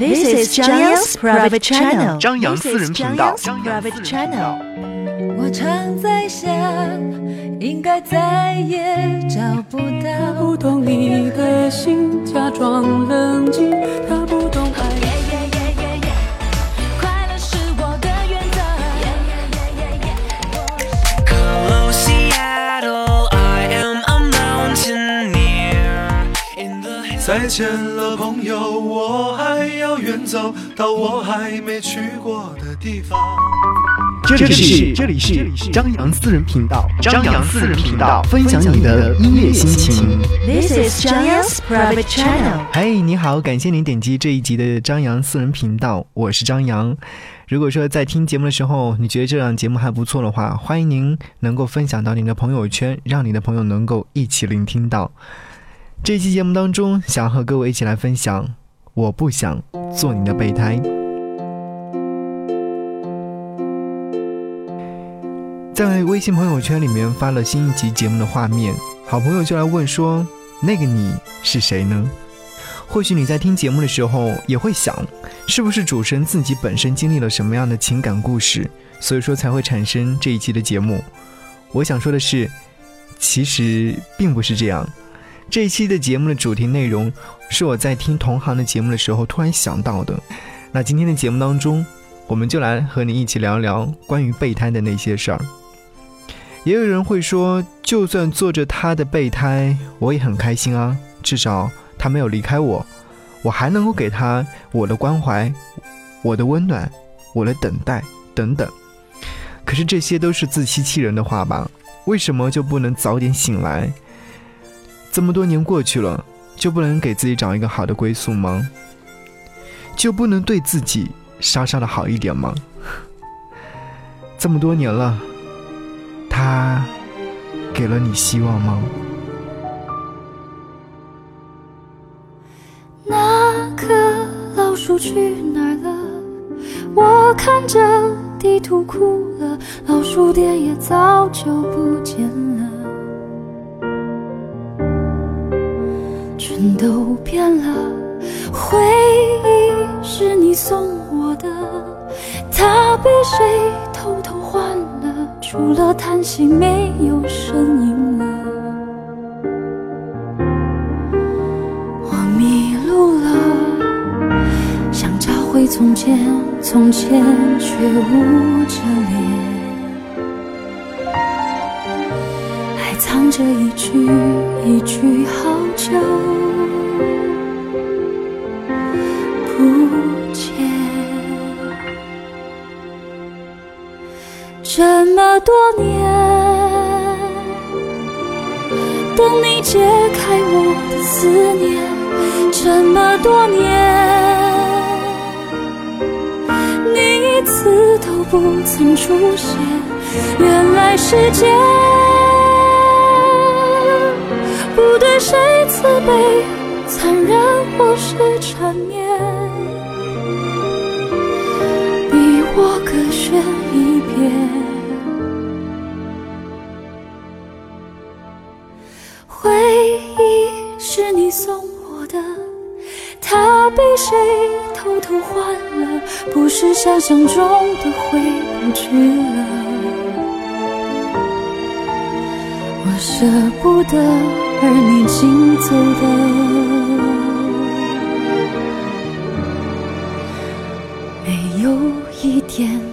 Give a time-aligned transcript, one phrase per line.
[0.00, 2.16] This is 张扬 private channel。
[2.18, 3.34] 张扬私人频道。
[3.36, 4.56] 张扬 private channel。
[5.36, 5.68] 我常
[6.00, 6.48] 在想，
[7.60, 8.96] 应该再也
[9.28, 10.32] 找不到。
[10.40, 13.70] 不懂你的心，假装冷静。
[27.50, 33.18] 见了，朋友，我还要远走到我还没去过的地方。
[34.24, 40.20] 这里是这里是张扬私人频道，张扬私人频道，分享你的音乐心情。
[40.46, 42.66] This is 张扬 private channel。
[42.72, 46.96] 嘿，你好，感谢您点击这一集的张扬私人频道，我是张扬。
[47.48, 55.10] 如果说在听节目的时候，你觉得这档节目还不错的话，欢迎您能够分享到您的朋友圈，让你的朋友能够一起聆听到。
[56.02, 58.54] 这期节目当中，想和各位一起来分享，
[58.94, 59.62] 我不想
[59.94, 60.80] 做你的备胎。
[65.74, 68.74] 在微信朋友圈里面发了新一集节目的画面，
[69.06, 70.26] 好朋友就来问说
[70.62, 72.10] ：“那个你是谁呢？”
[72.88, 74.96] 或许你在听节目的时候也会想，
[75.46, 78.68] 是不是主持人自己本身经历了什么样的情感故事，
[79.00, 81.04] 所以说才会产生这一期的节目？
[81.72, 82.50] 我想说的是，
[83.18, 84.88] 其实并不是这样。
[85.50, 87.12] 这一期的节目的主题内容
[87.48, 90.16] 是我在听同行的节目的时候突然想到的。
[90.70, 91.84] 那今天的节目当中，
[92.28, 95.40] 我们就来和你一起聊聊关于备胎的那些事儿。
[96.62, 102.86] 也有人会说，就算做着他的备胎，我也很开心啊，至少他没有离开我，
[103.42, 105.52] 我还能够给他我的关怀、
[106.22, 106.88] 我的温暖、
[107.34, 108.00] 我的等待
[108.36, 108.70] 等等。
[109.64, 111.68] 可是这些都是自欺欺人的话吧？
[112.04, 113.92] 为什么就不能早点醒来？
[115.20, 116.24] 这么多年过去了，
[116.56, 118.66] 就不能给自己找一个好的归宿吗？
[119.94, 122.54] 就不能对自己稍稍的好一点吗？
[124.38, 125.20] 这么多年了。
[126.30, 126.82] 他
[127.74, 128.82] 给了你希望吗？
[133.04, 133.92] 那颗
[134.56, 135.94] 老鼠去哪儿了？
[136.94, 137.78] 我看着
[138.38, 142.79] 地图哭了，老鼠店也早就不见了，
[146.60, 147.74] 全都变了。
[148.52, 148.78] 回
[149.46, 150.76] 忆是你送
[151.10, 151.48] 我的，
[152.52, 153.46] 它被谁
[153.94, 154.62] 偷偷换
[155.00, 155.26] 了？
[155.40, 157.56] 除了叹息，没有声
[157.88, 158.26] 音了。
[162.02, 166.18] 我迷路了，想找回从前，
[166.60, 167.24] 从前
[167.58, 169.49] 却捂着脸，
[173.10, 173.90] 藏着一句
[174.64, 175.90] 一句好久
[179.48, 179.52] 不
[180.32, 180.40] 见。
[184.62, 186.06] 这么多年，
[189.16, 189.80] 等你解
[190.14, 191.82] 开我的思念。
[192.52, 193.58] 这么多年，
[196.94, 199.58] 你一次都不曾出现。
[200.38, 201.52] 原来世界
[204.80, 205.36] 不对谁
[205.68, 206.42] 慈悲、
[206.86, 207.38] 残忍
[207.76, 209.06] 或是缠绵，
[212.10, 213.38] 你我各选
[213.74, 214.08] 一边。
[219.28, 219.50] 回
[220.18, 220.48] 忆
[220.78, 222.18] 是你送我的，
[223.20, 224.16] 它被谁
[224.74, 226.00] 偷偷换了？
[226.32, 228.18] 不是想象中的回
[228.62, 229.44] 不去了。
[232.82, 233.26] 我舍
[233.62, 233.98] 不得，
[234.62, 235.68] 而你竟走
[236.00, 236.02] 的。
[241.24, 241.28] 没
[241.62, 241.66] 有
[242.22, 242.89] 一点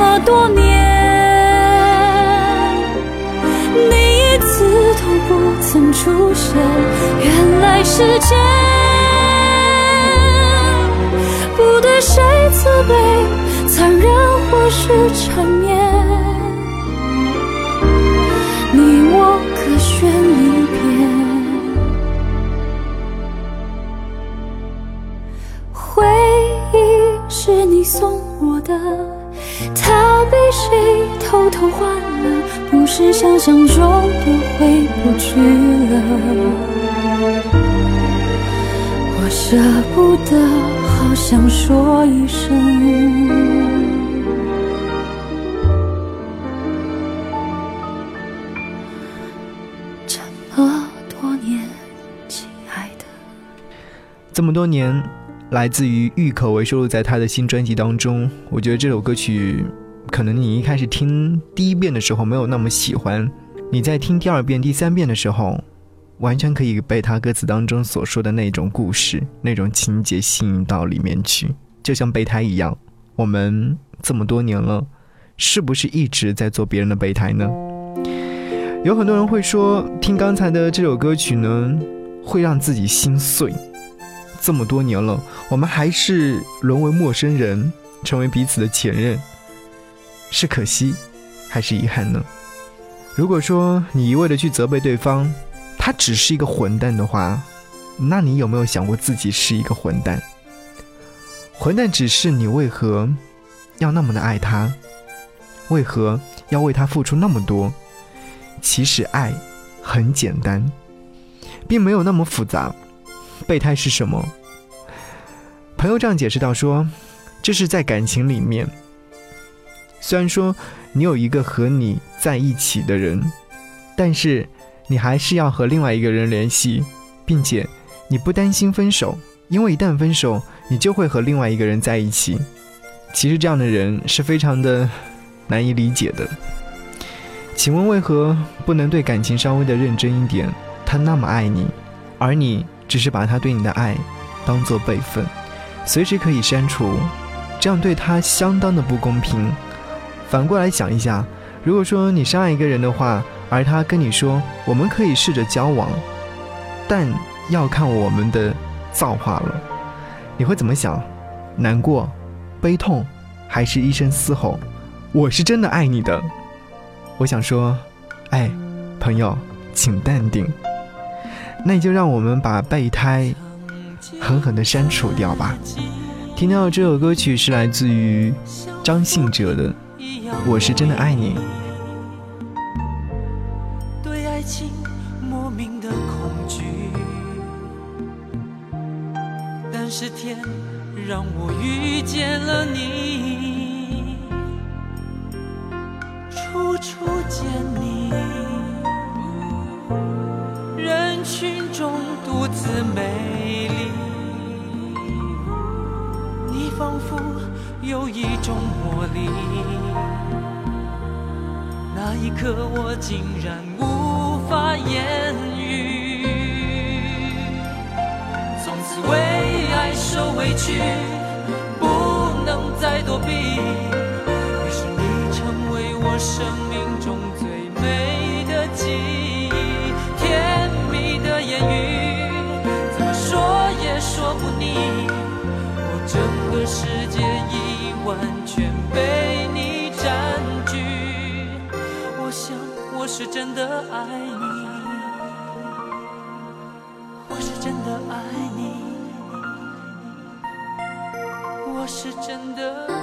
[0.00, 0.64] 么多年，
[3.90, 5.30] 你一次都不
[5.60, 6.56] 曾出现。
[7.22, 8.30] 原来时间
[11.54, 12.94] 不对谁慈悲、
[13.68, 14.10] 残忍
[14.50, 15.76] 或是缠绵，
[18.72, 18.78] 你
[19.12, 20.42] 我各选一
[20.72, 21.29] 边。
[32.92, 34.26] 是想象中的
[34.58, 36.02] 回不去了。
[39.14, 39.56] 我舍
[39.94, 40.36] 不得，
[40.88, 42.50] 好想说一声。
[50.04, 50.20] 这
[50.56, 51.60] 么多年，
[52.26, 53.04] 亲爱的。
[54.32, 55.00] 这么多年，
[55.50, 58.28] 来自于郁可唯收录在他的新专辑当中。
[58.48, 59.64] 我觉得这首歌曲，
[60.10, 63.30] 可能你一开始听第一遍的时候没有那么喜欢，
[63.70, 65.62] 你在听第二遍、第三遍的时候，
[66.18, 72.76] 完全可以被他歌词当中所说的那种故事、那种情节吸引到里面去，就像备胎一样。
[73.14, 74.84] 我们这么多年了，
[75.36, 77.48] 是不是一直在做别人的备胎呢？
[78.84, 81.78] 有很多人会说，听刚才的这首歌曲呢，
[82.24, 83.54] 会让自己心碎。
[84.40, 87.72] 这么多年了，我们还是沦为陌生人，
[88.02, 89.18] 成为彼此的前任，
[90.30, 90.94] 是可惜，
[91.48, 92.24] 还是遗憾呢？
[93.16, 95.32] 如果说你一味的去责备对方，
[95.78, 97.42] 他只是一个混蛋的话，
[97.98, 100.22] 那你有没有想过自己是一个混蛋？
[101.52, 103.08] 混蛋只是你为何
[103.78, 104.72] 要那么的爱他？
[105.68, 106.18] 为何
[106.48, 107.72] 要为他付出那么多？
[108.62, 109.32] 其实爱
[109.82, 110.64] 很简单，
[111.68, 112.74] 并没有那么复杂。
[113.46, 114.26] 备胎是什么？
[115.76, 116.86] 朋友这样解释到说，
[117.42, 118.68] 这是在感情里面，
[120.00, 120.54] 虽然说
[120.92, 123.22] 你有一个和你在一起的人，
[123.96, 124.48] 但是
[124.86, 126.82] 你还是要和另外一个人联系，
[127.24, 127.68] 并且
[128.08, 129.16] 你不担心分手，
[129.48, 132.38] 因为一旦分手，你就会和另外一个人在一起。
[133.12, 134.88] 其实这样的人是非常的
[135.46, 136.28] 难以理解的。
[137.54, 140.48] 请问为何不能对感情稍微的认真一点？
[140.86, 141.66] 他那么爱你，
[142.18, 143.96] 而你只是把他对你的爱
[144.46, 145.24] 当做备份，
[145.84, 146.98] 随时可以删除，
[147.60, 149.52] 这样对他相当的不公平。
[150.30, 151.24] 反过来想一下，
[151.64, 155.90] 如果说你深爱一个人的话，而他跟你说我们可以试着交往，
[156.86, 157.06] 但
[157.50, 158.54] 要看我们的
[158.92, 159.60] 造化了，
[160.36, 161.02] 你会怎么想？
[161.56, 162.08] 难过、
[162.60, 163.04] 悲痛，
[163.48, 164.58] 还是一声嘶吼？
[165.10, 166.22] 我是真的爱你的。
[167.18, 167.76] 我想说，
[168.30, 168.48] 哎，
[169.00, 169.36] 朋友，
[169.74, 170.46] 请淡定。
[171.64, 173.34] 那你就让我们把备胎
[174.20, 175.58] 狠狠地删除掉吧。
[176.36, 178.32] 听到这首歌曲是来自于
[178.82, 179.68] 张信哲的
[180.46, 181.34] 《我是真的爱你》。
[184.02, 184.70] 对爱情
[185.20, 186.64] 莫名的恐惧，
[189.72, 190.36] 但是天
[191.06, 194.16] 让我遇见了你，
[196.30, 197.46] 处处见
[197.80, 198.12] 你，
[200.76, 201.92] 人群中
[202.24, 203.90] 独自美丽，
[206.50, 207.16] 你仿佛
[207.82, 209.28] 有一种魔力。
[212.38, 216.26] 可，我竟然无法言语。
[218.62, 219.16] 从此为
[219.72, 220.80] 爱受委屈，
[221.78, 221.86] 不
[222.44, 223.30] 能再躲避。
[223.32, 226.44] 于是你成为我生
[243.12, 244.44] 是真的爱你，
[247.28, 248.14] 我是真的爱
[248.56, 248.60] 你，
[251.74, 252.99] 我是真的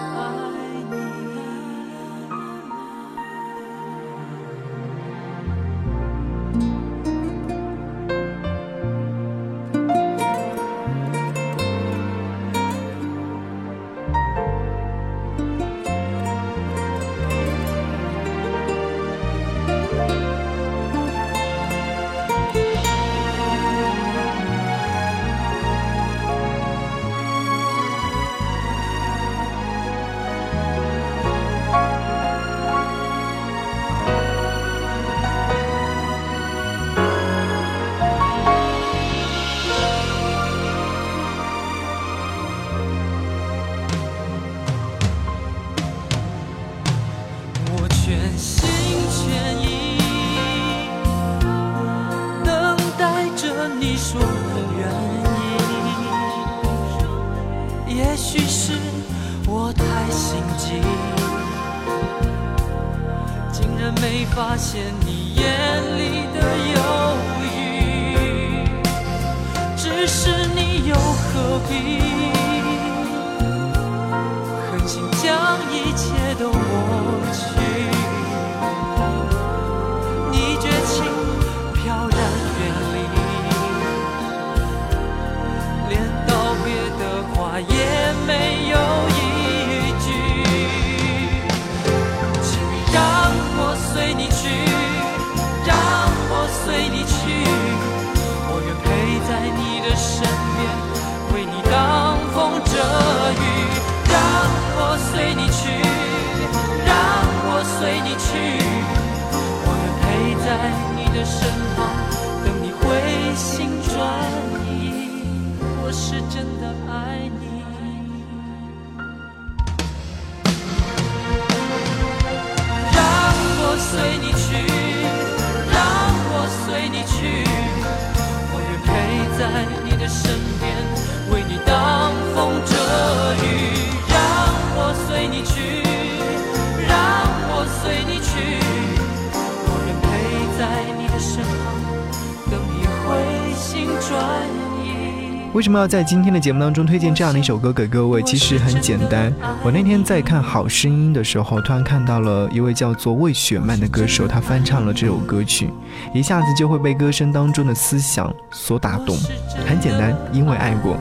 [145.57, 148.21] 为什么要在今天的节目当中推荐这样的一首歌给各位？
[148.21, 149.33] 其实很简单，
[149.63, 155.71] 我那天在看《好声音》的时候，突然看到了一位叫做魏雪曼的歌手，他翻唱了这首歌曲，
[156.13, 159.17] 一下子就会被歌声当中的思想所打动。
[159.65, 160.95] 很简单，因为爱过，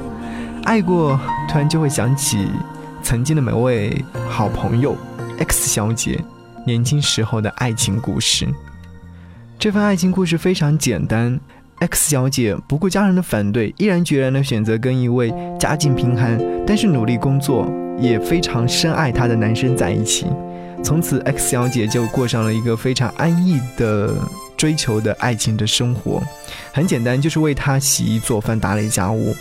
[0.64, 1.20] 爱过，
[1.50, 2.48] 突然就会想起
[3.02, 4.96] 曾经的每位好朋友
[5.36, 6.18] X 小姐
[6.64, 8.48] 年轻时候的爱情故事。
[9.58, 11.38] 这份爱情故事非常简单。
[11.78, 20.26] X 小姐不顾家人的反对，毅然决然地选择跟一位家境贫寒，但是努力工作，也非常深爱她的男生在一起。
[20.82, 24.14] 从此，X 小姐就过上了一个非常安逸的
[24.56, 26.22] 追求的爱情的生活。
[26.72, 29.34] 很简单，就是为他洗衣做饭、打理家务。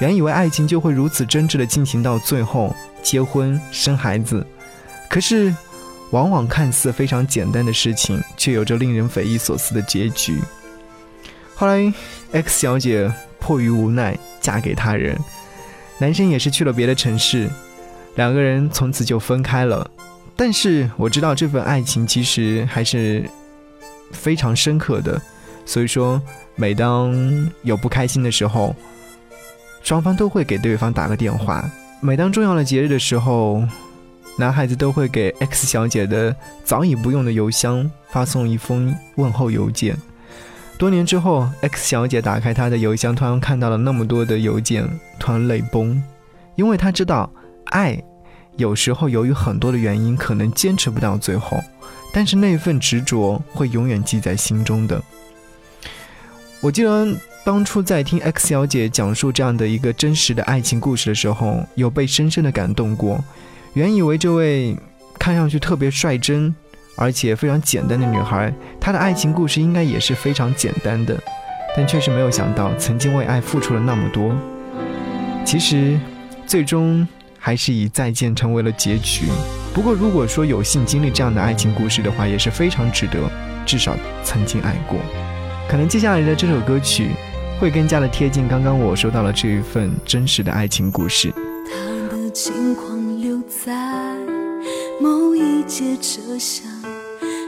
[0.00, 4.46] 原以为爱情就会如此真挚地进行到最后，结婚生孩子。
[5.08, 5.54] 可是，
[6.10, 10.38] 往往看似非常简单的事情，却有着令人匪夷所思的结局。
[11.58, 11.92] 后来
[12.30, 15.18] ，X 小姐迫于无奈嫁给他人，
[15.98, 17.50] 男生也是去了别的城市，
[18.14, 19.90] 两个人从此就分开了。
[20.36, 23.28] 但是我知道这份爱情其实还是
[24.12, 25.20] 非常深刻的，
[25.66, 26.22] 所以说
[26.54, 27.12] 每当
[27.62, 28.72] 有不开心的时候，
[29.82, 31.68] 双方都会给对方打个电话。
[32.00, 33.64] 每当重要的节日的时候，
[34.38, 39.96] 男孩子都会给 X 小姐的早已不用的邮箱发送一封问候邮件。
[40.78, 46.00] 多年之后，X 小姐打开她的邮箱，突然看到了那么多的邮件，突然泪崩，
[46.54, 47.28] 因为她知道，
[47.64, 48.00] 爱
[48.56, 51.60] 有时候由于很多的原因，可能坚持不到最后，
[52.12, 55.02] 但是那份执着会永远记在心中的。
[56.60, 57.08] 我记得
[57.44, 63.22] 当初在听 X 小姐讲述这样的一个真实的爱情故事的时候，有被深深的感动过。
[63.72, 64.76] 原以为这位
[65.18, 66.54] 看上去特别率真。
[66.98, 71.16] 而且非常简单的女孩，她的爱情故事应该也是非常简单的，
[71.76, 74.36] 但确实没有想到曾经为爱付出了那么多。
[75.44, 75.98] 其实，
[76.46, 77.06] 最终
[77.38, 79.26] 还是以再见成为了结局。
[79.72, 83.18] 不过，如果说有幸经历这样的爱情故事的话，也是非常值得。
[83.64, 84.98] 至少曾经爱过。
[85.68, 87.10] 可能接下来的这首歌曲
[87.60, 91.30] 会更加的贴近刚刚我说到了这一份真实的爱情故事。
[91.66, 93.74] 他的轻狂留在
[95.02, 96.66] 某一节车厢，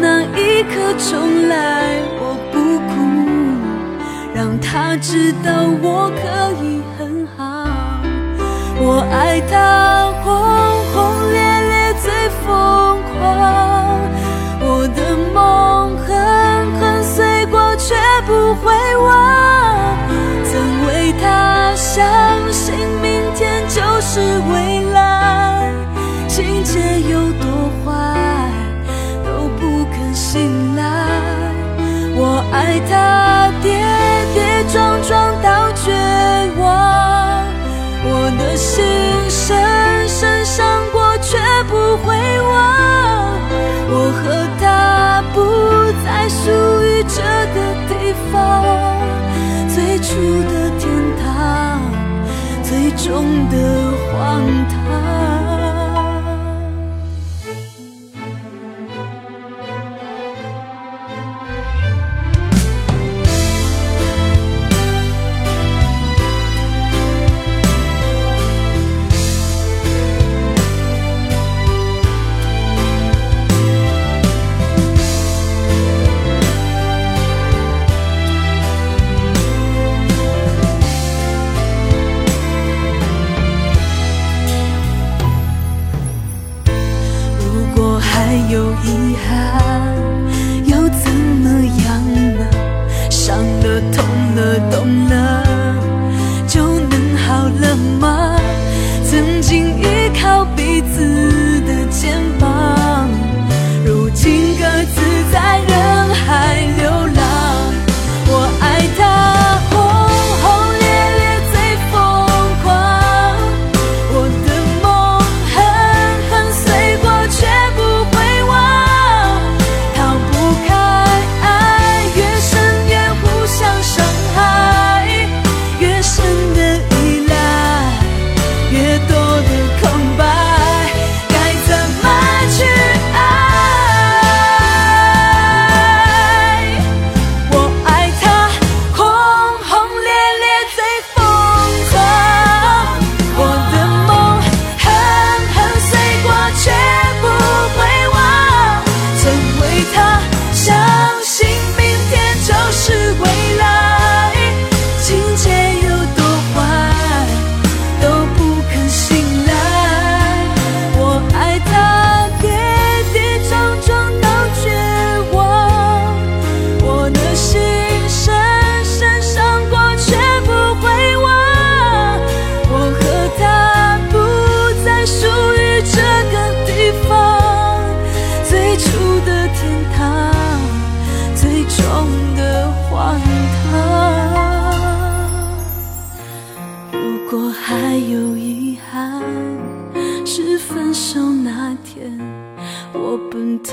[0.00, 2.92] 那一刻重来，我不哭，
[4.34, 6.22] 让他知道我可
[6.62, 7.42] 以很好。
[8.76, 10.03] 我爱他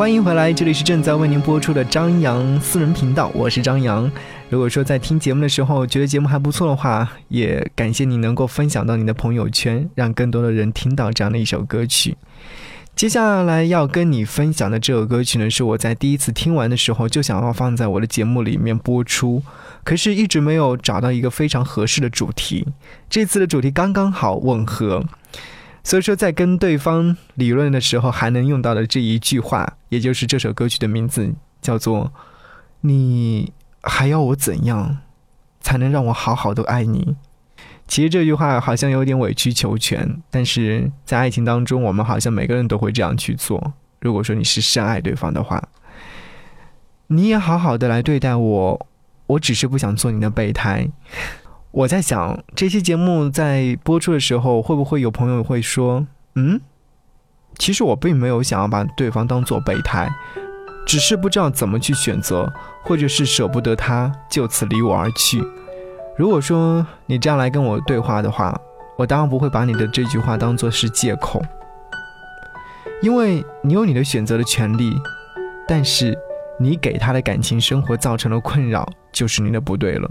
[0.00, 4.10] 欢迎回来，这里是正在为您播出的张扬私人频道，我是张扬。
[4.48, 12.16] 如果说在听节目的时候觉得节目还不错的话，也感谢你能够分享到你的朋友圈，让更多的人听到这样的一首歌曲。
[12.96, 19.42] 接下来要跟你分享的这首歌曲呢，是我在第一次听完的时候就想要放在我的节目里面播出，
[19.84, 22.66] 可是一直没有找到一个非常合适的主题。
[23.10, 25.04] 这次的主题刚刚好吻合，
[25.82, 32.12] 所以说在跟对方理论的时候还能用到的这一句话，也就是这首歌曲的名字，叫做
[32.82, 34.98] “你还要我怎样
[35.60, 37.16] 才能让我好好的爱你？”
[37.88, 43.72] 其实这句话好像有点委曲求全，但是在爱情当中，我们好像每个人都会这样去做。
[44.00, 45.66] 如果说你是深爱对方的话，
[47.08, 48.86] 你也好好的来对待我，
[49.26, 50.88] 我只是不想做你的备胎。
[51.72, 56.04] 我在想，这期节目在播出的时候，会不会有朋友会说
[56.34, 56.60] ：“嗯，
[57.58, 60.10] 其实我并没有想要把对方当做备胎，
[60.84, 62.52] 只是不知道怎么去选择，
[62.82, 65.40] 或者是舍不得他就此离我而去。”
[66.18, 68.60] 如果说你这样来跟我对话的话，
[68.98, 71.40] 我当然不会把你的这句话当做是借口，
[73.00, 75.00] 因为你有你的选择的权利，
[75.68, 76.18] 但是
[76.58, 80.10] 你给他的感情生活造成了困扰，就是你的不对了。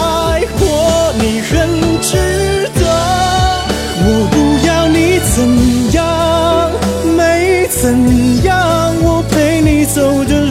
[5.33, 5.47] 怎
[5.93, 6.69] 样，
[7.15, 10.50] 没怎样，我陪你走的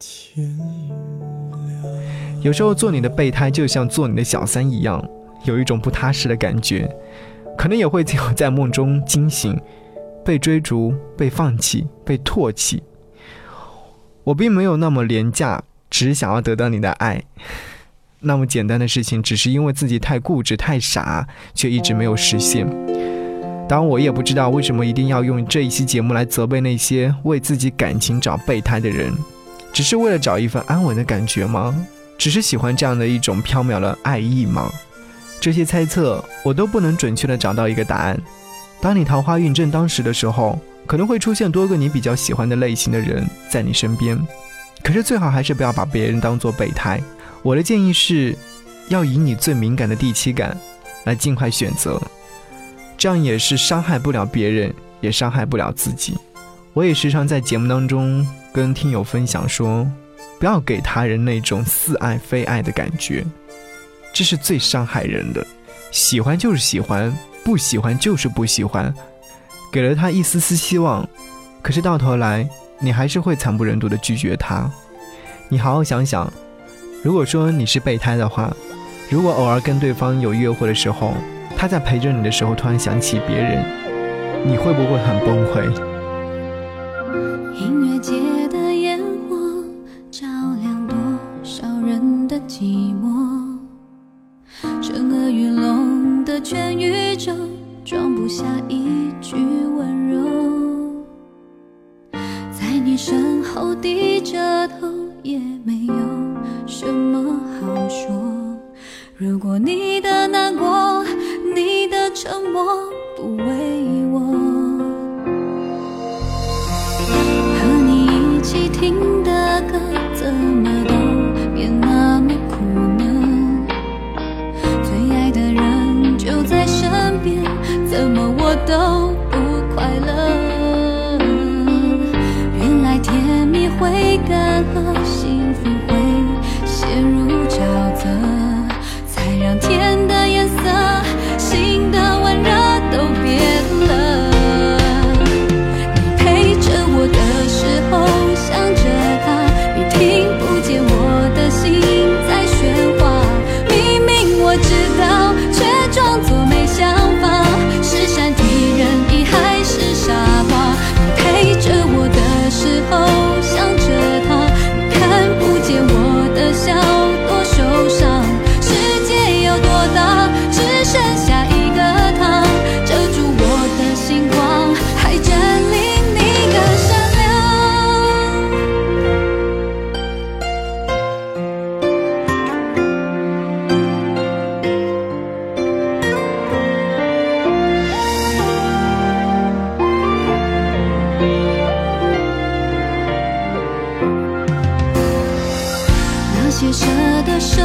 [0.00, 0.58] 天。
[2.42, 5.06] 有时候做你的备胎就像做你的小三一样，
[5.44, 6.90] 有一种不踏实的感觉，
[7.56, 9.60] 可能也会最后在梦中惊醒，
[10.24, 12.82] 被追逐、被放弃、被唾弃。
[14.24, 17.22] 我并没有那么廉价，只想要得到你的爱。
[18.22, 22.66] 那么简单的事情，只是因为自己太固执、太傻，却一直没有实现。
[23.68, 29.12] 当然，我也不知道为什么一定要用这一期节目来责备那些为自己感情找备胎的人，
[29.72, 31.74] 只是为了找一份安稳的感觉吗？
[32.18, 34.70] 只是喜欢这样的一种缥缈的爱意吗？
[35.40, 38.20] 这些猜测我都不能准确的找到一个答案。
[38.80, 44.18] 当你桃花运正当时的时候，可能会出现多个你比较喜欢的类型的人在你身边，
[44.82, 47.00] 可是最好还是不要把别人当做备胎。
[47.42, 48.36] 我的建议是，
[48.88, 50.54] 要以你最敏感的第七感
[51.04, 52.00] 来尽快选择，
[52.98, 56.18] 这样也是伤害不了别人，也伤害不了自己。
[56.72, 59.84] 我也时常在节目当中跟听友分享说，
[60.38, 63.24] 不要给他人那种似爱非爱的感觉，
[64.12, 65.44] 这是最伤害人的。
[65.90, 68.94] 喜欢就是喜欢，不喜欢就是不喜欢，
[69.72, 71.06] 给了他一丝丝希望，
[71.60, 74.70] 可是到头来你还是会惨不忍睹的拒绝他。
[75.48, 76.32] 你好好想想。
[77.02, 78.54] 如果说你是备胎的话，
[79.10, 81.14] 如果偶尔跟对方有约会的时候，
[81.56, 83.64] 他在陪着你的时候突然想起别人，
[84.46, 85.89] 你会不会很崩溃？
[87.54, 88.12] 音乐节
[88.48, 89.36] 的烟火
[90.10, 90.26] 照
[90.62, 90.96] 亮多
[91.42, 93.58] 少人的寂寞，
[94.80, 97.32] 震耳欲聋的全宇宙
[97.84, 101.04] 装不下一句温柔，
[102.52, 104.88] 在你身后低着头
[105.22, 105.94] 也没有
[106.66, 108.08] 什么好说。
[109.16, 111.04] 如果你的难过，
[111.54, 112.64] 你的沉默
[113.16, 114.39] 不为我。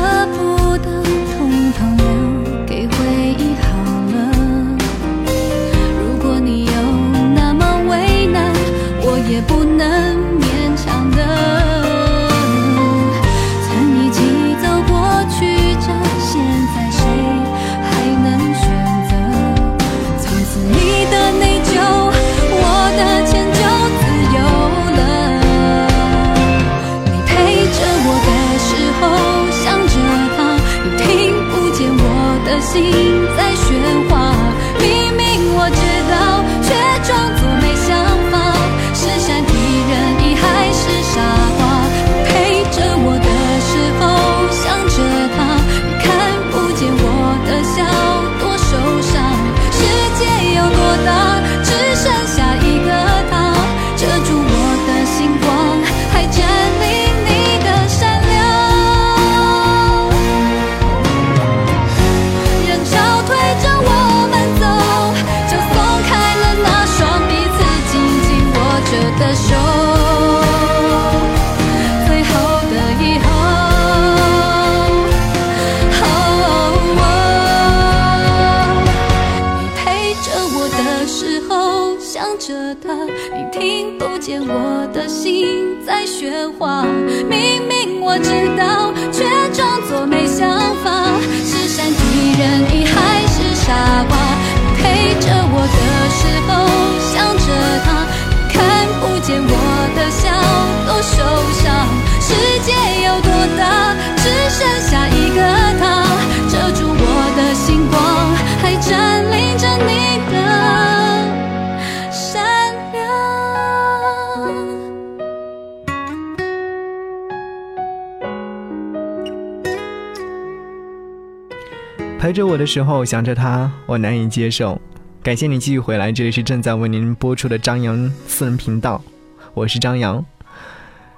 [0.01, 0.25] 得
[69.26, 69.56] 的手。
[72.06, 72.30] 最后
[72.70, 73.26] 的以后。
[79.58, 82.94] 你陪着我的时候，想着他，
[83.34, 86.86] 你听不见我的心在喧哗。
[87.28, 88.85] 明明我知道，
[101.13, 101.22] 受
[101.54, 101.63] 伤。
[102.20, 102.74] 世界
[103.06, 105.39] 有多大，只剩下一个
[105.80, 105.84] 他，
[106.50, 107.04] 遮住我
[107.38, 107.96] 的星光，
[108.62, 109.89] 还占领着你
[110.32, 110.36] 的
[112.12, 112.96] 善良。
[122.20, 124.82] 陪着我的时候，想着他，我难以接受。
[125.22, 129.02] 感谢你继续回来，这里是正在为您播出的张扬私人频道，
[129.54, 130.26] 我是张扬。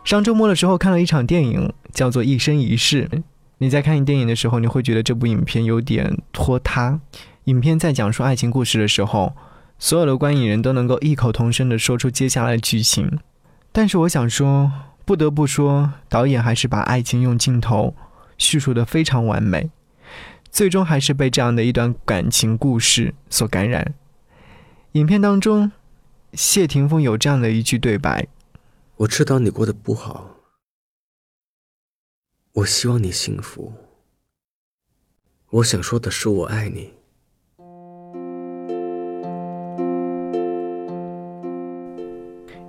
[0.07, 3.09] 上周末的时候看了一场电影，叫做《一生一世》。
[3.57, 7.01] 你在看电影的时候，你会觉得这部影片有点拖沓。
[7.43, 9.33] 影片在讲述爱情故事的时候，
[9.77, 13.19] 所有的观影人都能够异口同声地说出接下来的剧情。
[13.73, 14.71] 但是我想说，
[15.03, 17.93] 不得不说，导演还是把爱情用镜头
[18.37, 19.69] 叙述得非常完美。
[20.49, 23.93] 最终还是被这样的一段感情故事所感染。
[24.93, 25.73] 影片当中，
[26.31, 28.25] 谢霆锋有这样的一句对白
[28.97, 30.27] 我知道你过得不好，
[32.51, 33.71] 我希望你幸福。
[35.51, 36.91] 我想说的是，我爱你。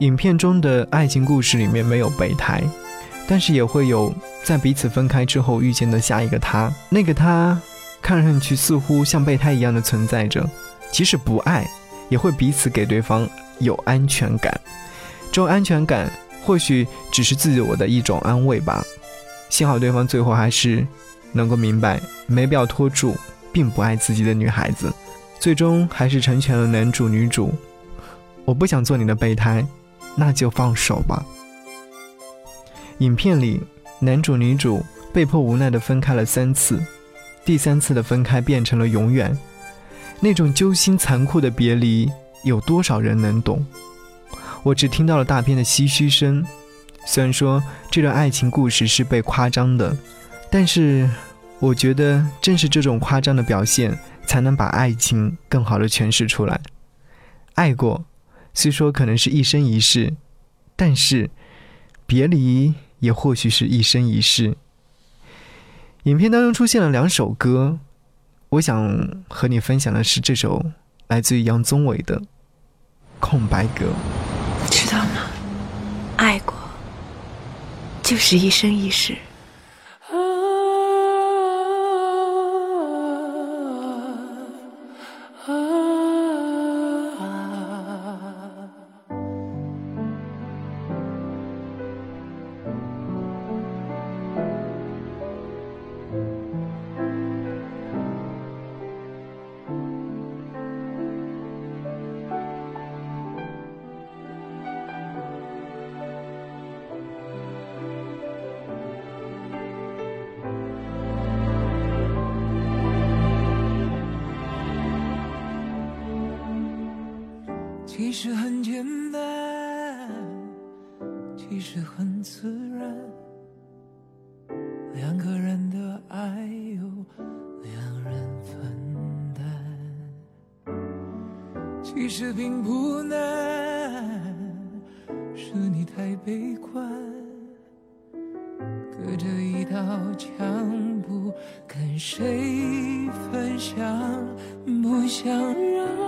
[0.00, 2.62] 影片中的爱情故事里面没有备胎，
[3.26, 4.14] 但是也会有
[4.44, 6.70] 在彼此分开之后遇见的下一个他。
[6.90, 7.58] 那个他
[8.02, 10.46] 看上去似乎像备胎一样的存在着，
[10.92, 11.66] 即使不爱，
[12.10, 13.26] 也会彼此给对方
[13.60, 14.60] 有安全感。
[15.38, 16.11] 这种安全感
[16.42, 18.85] 或许只是自我的一种安慰吧。
[19.48, 20.85] 幸好对方最后还是
[21.31, 23.14] 能够明白，没必要拖住
[23.53, 24.92] 并不爱自己的女孩子，
[25.38, 27.55] 最终还是成全了男主女主。
[28.44, 29.64] 我不想做你的备胎，
[30.16, 31.24] 那就放手吧。
[32.98, 33.62] 影片里，
[34.01, 36.83] 男主女主被迫无奈地分开了三次，
[37.44, 39.38] 第三次的分开变成了永远。
[40.18, 42.11] 那种揪心残酷的别离，
[42.42, 43.64] 有多少人能懂？
[44.62, 46.44] 我只听到了大片的唏嘘声。
[47.06, 49.96] 虽然说这段爱情故事是被夸张的，
[50.50, 51.08] 但是
[51.58, 56.60] 我觉得正是这种夸张的表现，才能把爱情更好的诠释出来。
[57.54, 58.04] 爱过，
[58.54, 60.14] 虽说可能是一生一世，
[60.76, 61.30] 但是
[62.06, 62.74] 别离。
[63.00, 64.56] 也或许是一生一世。
[66.02, 67.78] 影片当中出现了两首歌，
[68.48, 70.72] 我想和你分享的是这首
[71.06, 72.18] 来自于杨宗纬的
[73.20, 73.84] 《空白格》。
[74.78, 75.22] 知道吗？
[76.18, 76.54] 爱过
[78.00, 79.16] 就是一生一世。
[117.88, 120.09] 其实很简单，
[121.35, 122.94] 其实很自然，
[124.94, 126.46] 两个人的爱
[126.79, 126.87] 由
[127.62, 128.12] 两人
[128.44, 128.61] 分
[129.35, 129.42] 担。
[131.83, 134.37] 其实并不难，
[135.35, 136.87] 是你太悲观，
[138.92, 141.33] 隔着一道墙不
[141.66, 143.74] 跟谁分享，
[144.83, 146.07] 不想让。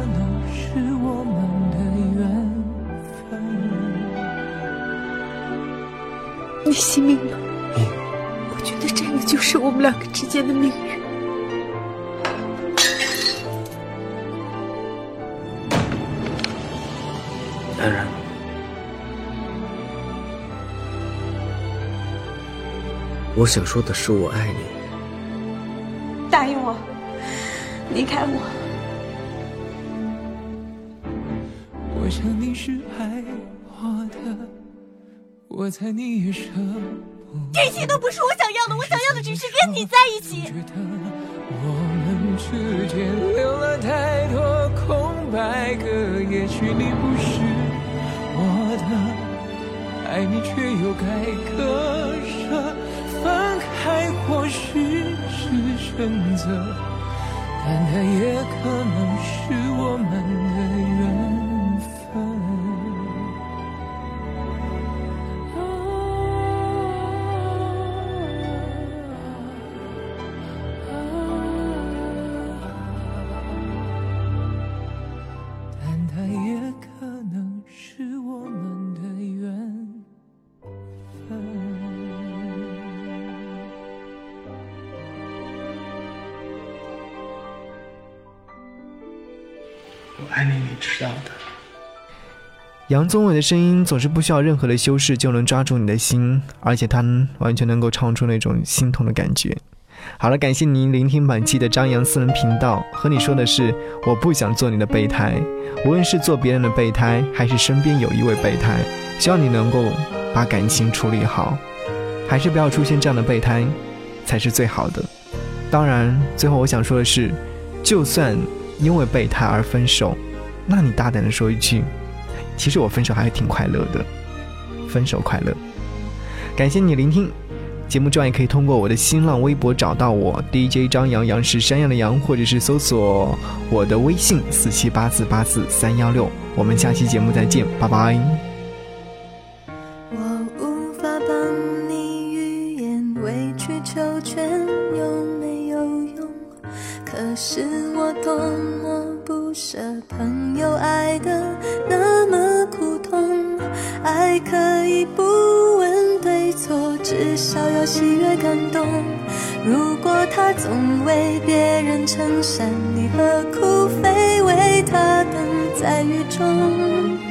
[6.63, 7.37] 你信命吗？
[8.53, 11.01] 我觉得这个就是我们两个之间的命运。
[17.77, 18.05] 当然。
[23.35, 24.59] 我想说的是，我爱你。
[26.29, 26.75] 答应我，
[27.93, 28.23] 离开。
[28.23, 28.60] 我
[35.61, 37.61] 我猜你也舍不得。
[37.61, 40.41] 这些都不是我想要的，我想要的只是跟你在一起。
[40.41, 41.69] 觉得我
[42.01, 42.49] 们之
[42.87, 42.97] 间
[43.35, 44.41] 留了太多
[44.81, 45.85] 空白格，
[46.33, 47.45] 也许你不是
[48.33, 48.41] 我
[48.89, 48.89] 的，
[50.09, 50.49] 爱你却
[50.81, 52.73] 又该割舍。
[53.21, 55.45] 分开或许是
[55.77, 56.49] 选择，
[57.63, 60.09] 但它也可能是我们
[60.57, 60.70] 的
[90.31, 91.31] 爱你，你知道的。
[92.87, 97.03] 杨宗纬的声音总是不需要任何的修饰就能抓住你的心，而且他
[97.39, 99.55] 完全能够唱出那种心痛的感觉。
[100.17, 103.73] 好了，感谢您聆听本期的张扬私人频道，和你说的是，
[104.05, 105.35] 我不想做你的备胎，
[105.85, 108.79] 无论是做别人的备胎，还是身边有一位备胎，
[109.19, 109.91] 希望你能够
[110.33, 111.57] 把感情处理好，
[112.27, 113.63] 还是不要出现这样的备胎，
[114.25, 115.03] 才是最好的。
[115.69, 117.31] 当然，最后我想说的是，
[117.83, 118.35] 就算
[118.81, 120.17] 因为备胎而分手，
[120.65, 121.83] 那你大胆的说一句。
[122.57, 124.03] 其实我分手还是挺快乐的，
[124.89, 125.53] 分手快乐。
[126.55, 127.31] 感谢你聆听。
[127.87, 133.37] 节目之外，也可以通过我的新浪微博找到我 DJ 张阳阳是山羊的羊，或者是搜索
[133.69, 136.29] 我的微信四七八四八四三幺六。
[136.55, 138.50] 我们下期节目再见，拜拜。
[155.15, 158.85] 不问对错，至少有喜悦感动。
[159.65, 165.33] 如果他总为别人撑伞，你何苦非为他等
[165.79, 167.30] 在雨中？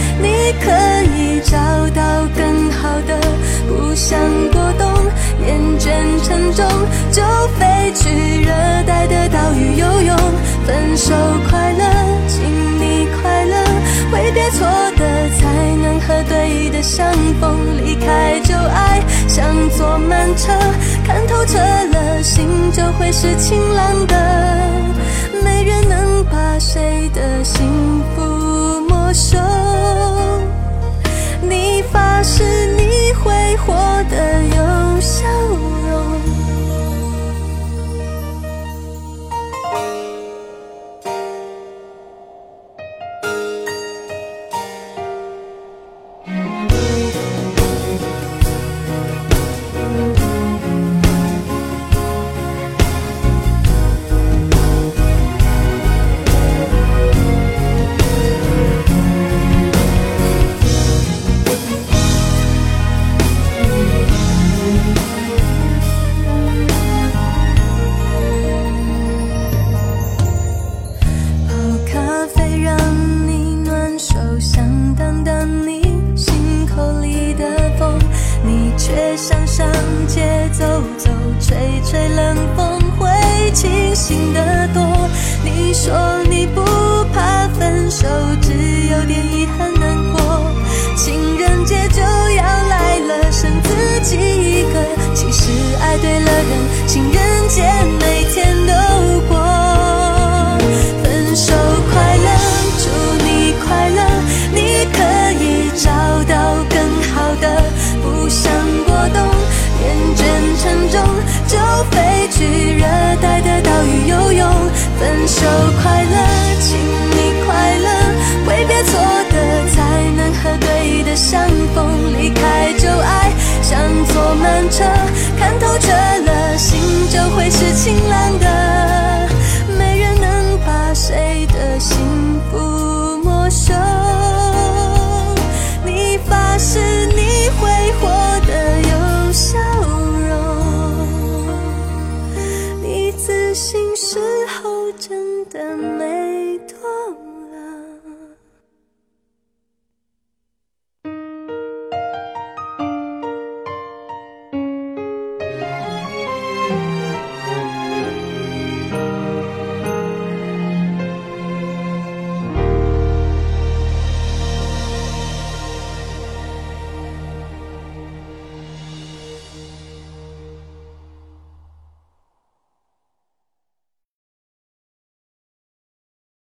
[0.41, 0.67] 你可
[1.15, 1.57] 以找
[1.93, 3.15] 到更好的。
[3.67, 4.19] 不想
[4.51, 4.91] 过冬，
[5.45, 5.91] 厌倦
[6.23, 6.65] 沉重，
[7.11, 7.21] 就
[7.59, 8.51] 飞去热
[8.87, 10.17] 带的岛屿游泳。
[10.65, 11.13] 分手
[11.47, 11.83] 快乐，
[12.27, 12.41] 请
[12.79, 13.55] 你快乐，
[14.11, 14.65] 挥别错
[14.97, 17.59] 的，才能和对的相逢。
[17.77, 19.45] 离开旧爱，像
[19.77, 20.51] 坐慢车，
[21.05, 24.15] 看透彻了，心就会是晴朗的。
[25.43, 27.67] 没人能把谁的幸
[28.15, 28.21] 福